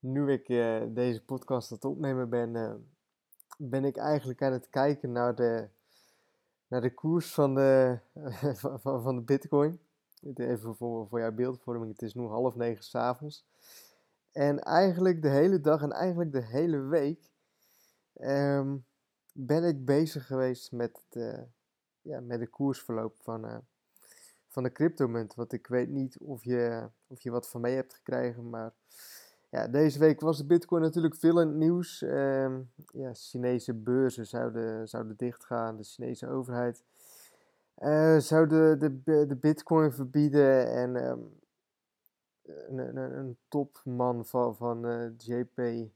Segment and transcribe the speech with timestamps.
[0.00, 2.74] nu ik uh, deze podcast aan het opnemen ben, uh,
[3.58, 5.68] ben ik eigenlijk aan het kijken naar de,
[6.68, 7.98] naar de koers van de,
[8.80, 9.80] van, van de Bitcoin.
[10.34, 13.46] Even voor, voor jouw beeldvorming, het is nu half negen s'avonds.
[14.32, 17.30] En eigenlijk de hele dag en eigenlijk de hele week
[18.20, 18.84] um,
[19.32, 21.46] ben ik bezig geweest met, de,
[22.02, 23.56] ja, met de koersverloop van, uh,
[24.48, 25.34] van de cryptomunt.
[25.34, 28.72] Want ik weet niet of je, of je wat van mee hebt gekregen, maar
[29.48, 32.02] ja, deze week was de Bitcoin natuurlijk veel in het nieuws.
[32.02, 32.56] Uh,
[32.92, 35.76] ja, Chinese beurzen zouden, zouden dichtgaan.
[35.76, 36.84] De Chinese overheid
[37.78, 40.72] uh, zou de, de, de Bitcoin verbieden.
[40.72, 41.38] En um,
[42.68, 45.88] een, een, een, topman van, van eh, JP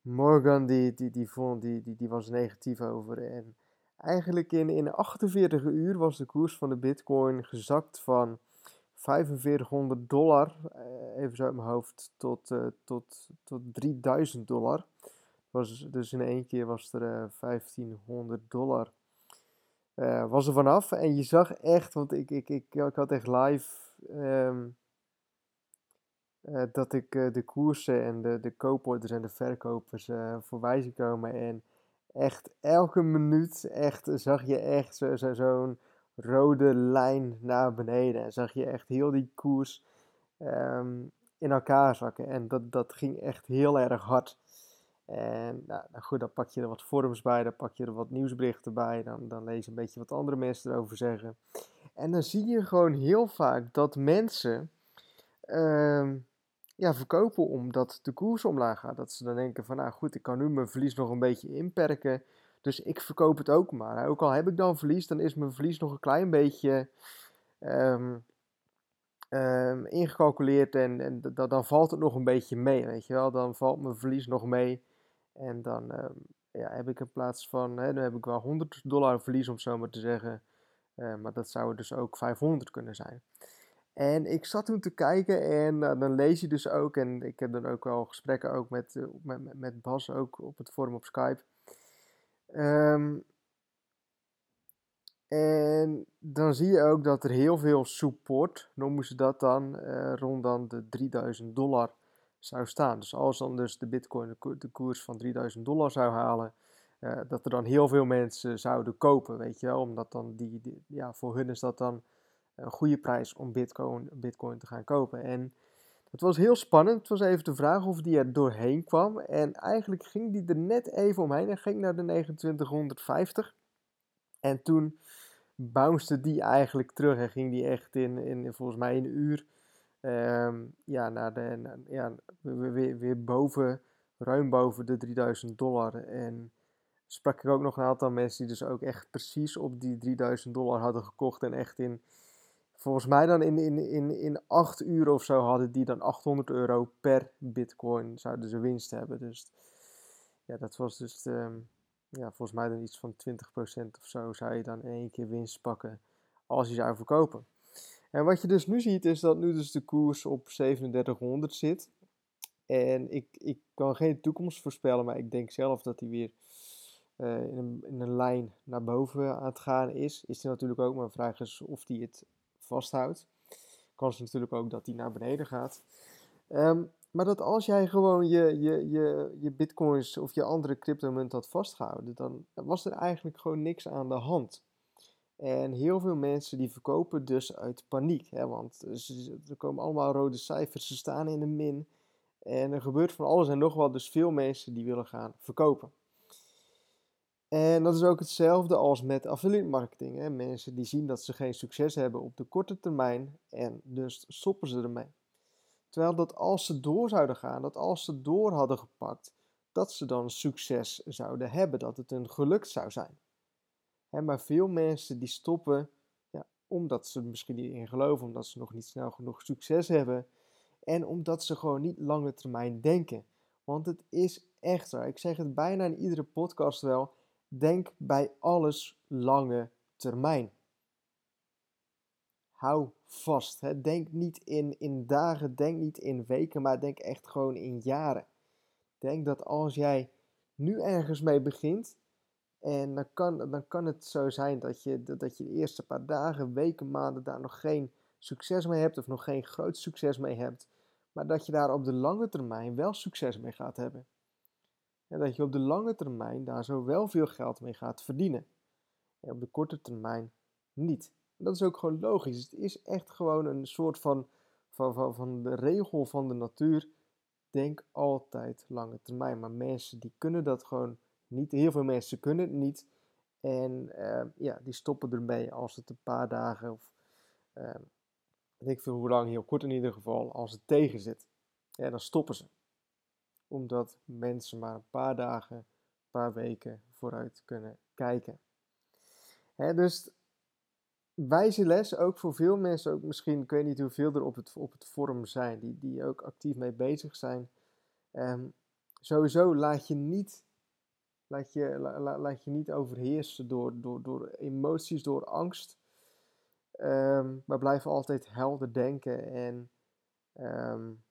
[0.00, 3.32] Morgan, die, die, die, vond, die, die, die was negatief over.
[3.32, 3.56] En
[3.96, 8.38] eigenlijk in, in 48 uur was de koers van de Bitcoin gezakt van
[8.94, 10.82] 4500 dollar, eh,
[11.18, 14.86] even zo uit mijn hoofd, tot, uh, tot, tot 3000 dollar.
[15.50, 18.92] Was, dus in één keer was er uh, eh, 1500 dollar.
[20.28, 23.68] was er vanaf en je zag echt, want ik, ik, ik, ik had echt live
[24.10, 24.76] um,
[26.72, 31.32] dat ik de koersen en de, de kooporders en de verkopers voorbij zie komen.
[31.32, 31.62] En
[32.12, 35.76] echt elke minuut echt, zag je echt zo'n zo, zo
[36.20, 38.24] rode lijn naar beneden.
[38.24, 39.84] En zag je echt heel die koers
[40.38, 40.96] ehm,
[41.38, 42.28] in elkaar zakken.
[42.28, 44.38] En dat, dat ging echt heel erg hard.
[45.04, 47.92] En nou, nou, goed, dan pak je er wat forums bij, dan pak je er
[47.92, 51.36] wat nieuwsberichten bij, dan, dan lees je een beetje wat andere mensen erover zeggen.
[51.94, 54.70] En dan zie je gewoon heel vaak dat mensen
[55.46, 56.12] uh,
[56.76, 58.96] ja, verkopen omdat de koers omlaag gaat.
[58.96, 61.54] Dat ze dan denken van, nou goed, ik kan nu mijn verlies nog een beetje
[61.54, 62.22] inperken.
[62.60, 64.08] Dus ik verkoop het ook maar.
[64.08, 66.88] Ook al heb ik dan verlies, dan is mijn verlies nog een klein beetje
[67.60, 68.24] um,
[69.28, 73.30] um, ingecalculeerd en, en dan valt het nog een beetje mee, weet je wel.
[73.30, 74.82] Dan valt mijn verlies nog mee
[75.32, 76.14] en dan um,
[76.50, 79.58] ja, heb ik in plaats van, hè, dan heb ik wel 100 dollar verlies om
[79.58, 80.42] zo maar te zeggen.
[80.96, 83.22] Uh, maar dat zou dus ook 500 kunnen zijn.
[83.92, 87.40] En ik zat toen te kijken en uh, dan lees je dus ook, en ik
[87.40, 91.04] heb dan ook wel gesprekken ook met, uh, met, Bas ook op het forum op
[91.04, 91.42] Skype.
[95.28, 100.12] En dan zie je ook dat er heel veel support, noemen ze dat dan, uh,
[100.14, 101.90] rond dan de 3000 dollar
[102.38, 102.98] zou staan.
[102.98, 106.54] Dus als dan dus de bitcoin de, koers van 3000 dollar zou halen,
[107.00, 109.80] uh, dat er dan heel veel mensen zouden kopen, weet je wel.
[109.80, 112.02] Omdat dan die, die, ja, voor hun is dat dan
[112.54, 115.22] een goede prijs om bitcoin, bitcoin te gaan kopen.
[115.22, 115.54] En
[116.10, 116.98] het was heel spannend.
[116.98, 119.18] Het was even de vraag of die er doorheen kwam.
[119.18, 123.54] En eigenlijk ging die er net even omheen en ging naar de 2950.
[124.40, 124.98] En toen
[125.54, 129.46] bounced die eigenlijk terug en ging die echt in, in volgens mij een uur
[130.00, 133.80] um, ja, naar de, ja, weer, weer boven,
[134.18, 135.94] ruim boven de 3000 dollar.
[135.94, 136.52] En
[137.06, 140.54] sprak ik ook nog een aantal mensen die dus ook echt precies op die 3000
[140.54, 142.00] dollar hadden gekocht en echt in
[142.78, 146.50] volgens mij dan in, in, in, in 8 uur of zo hadden die dan 800
[146.50, 149.18] euro per bitcoin zouden ze winst hebben.
[149.18, 149.50] Dus
[150.44, 151.68] ja, dat was dus um,
[152.10, 155.60] ja, volgens mij dan iets van 20% of zo zou je dan één keer winst
[155.60, 156.00] pakken
[156.46, 157.46] als je zou verkopen.
[158.10, 161.90] En wat je dus nu ziet is dat nu dus de koers op 3700 zit.
[162.66, 166.30] En ik, ik kan geen toekomst voorspellen, maar ik denk zelf dat hij weer
[167.16, 170.24] uh, in, een, in een lijn naar boven aan het gaan is.
[170.26, 172.24] Is hij natuurlijk ook, maar vraag is of hij het
[172.58, 173.26] vasthoudt.
[173.94, 175.82] Kans natuurlijk ook dat die naar beneden gaat.
[176.48, 181.32] Um, maar dat als jij gewoon je, je, je, je bitcoins of je andere cryptomunt
[181.32, 184.62] had vastgehouden, dan was er eigenlijk gewoon niks aan de hand.
[185.36, 188.30] En heel veel mensen die verkopen dus uit paniek.
[188.30, 188.84] Hè, want
[189.48, 191.86] er komen allemaal rode cijfers, ze staan in de min.
[192.38, 193.92] En er gebeurt van alles en nog wat.
[193.92, 195.92] Dus veel mensen die willen gaan verkopen.
[197.48, 200.18] En dat is ook hetzelfde als met affiliate marketing.
[200.18, 200.30] Hè.
[200.30, 204.68] Mensen die zien dat ze geen succes hebben op de korte termijn en dus stoppen
[204.68, 205.06] ze ermee.
[205.88, 209.32] Terwijl dat als ze door zouden gaan, dat als ze door hadden gepakt,
[209.72, 213.18] dat ze dan succes zouden hebben, dat het een gelukt zou zijn.
[214.08, 215.90] Maar veel mensen die stoppen
[216.30, 220.26] ja, omdat ze misschien niet in geloven, omdat ze nog niet snel genoeg succes hebben
[220.84, 223.26] en omdat ze gewoon niet lange termijn denken.
[223.64, 225.00] Want het is echt zo.
[225.00, 227.12] Ik zeg het bijna in iedere podcast wel
[227.48, 230.52] Denk bij alles lange termijn.
[232.58, 233.60] Hou vast.
[233.60, 233.80] Hè.
[233.80, 238.26] Denk niet in, in dagen, denk niet in weken, maar denk echt gewoon in jaren.
[238.98, 240.10] Denk dat als jij
[240.54, 241.96] nu ergens mee begint,
[242.58, 246.06] en dan kan, dan kan het zo zijn dat je, dat je de eerste paar
[246.06, 250.36] dagen, weken, maanden daar nog geen succes mee hebt, of nog geen groot succes mee
[250.36, 250.68] hebt.
[251.12, 254.06] maar dat je daar op de lange termijn wel succes mee gaat hebben.
[255.06, 258.46] En dat je op de lange termijn daar zo wel veel geld mee gaat verdienen.
[259.20, 260.32] En op de korte termijn
[260.72, 261.12] niet.
[261.38, 262.42] Dat is ook gewoon logisch.
[262.42, 264.28] Het is echt gewoon een soort van,
[264.70, 266.88] van, van, van de regel van de natuur.
[267.50, 269.40] Denk altijd lange termijn.
[269.40, 271.52] Maar mensen die kunnen dat gewoon niet.
[271.52, 272.86] Heel veel mensen kunnen het niet.
[273.40, 276.90] En uh, ja, die stoppen ermee als het een paar dagen of
[277.54, 277.74] uh,
[278.58, 281.26] ik veel hoe lang, heel kort in ieder geval, als het tegen zit.
[281.70, 282.44] Ja, dan stoppen ze.
[283.48, 285.64] Omdat mensen maar een paar dagen, een
[286.10, 288.38] paar weken vooruit kunnen kijken.
[289.54, 290.10] Hè, dus
[291.26, 294.52] wijze les, ook voor veel mensen, ook misschien, ik weet niet hoeveel er op het,
[294.56, 297.50] op het forum zijn, die, die ook actief mee bezig zijn.
[298.12, 298.52] Um,
[299.00, 300.44] sowieso laat je niet,
[301.26, 301.78] laat je,
[302.18, 305.78] laat je niet overheersen door, door, door emoties, door angst.
[306.80, 309.70] Um, maar blijf altijd helder denken en
[310.34, 311.02] um,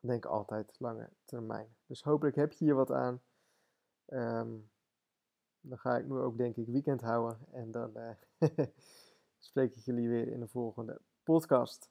[0.00, 1.76] denk altijd lange termijn.
[1.86, 3.20] Dus hopelijk heb je hier wat aan.
[5.68, 8.48] Dan ga ik nu ook denk ik weekend houden en dan uh,
[9.38, 11.90] spreek ik jullie weer in de volgende podcast.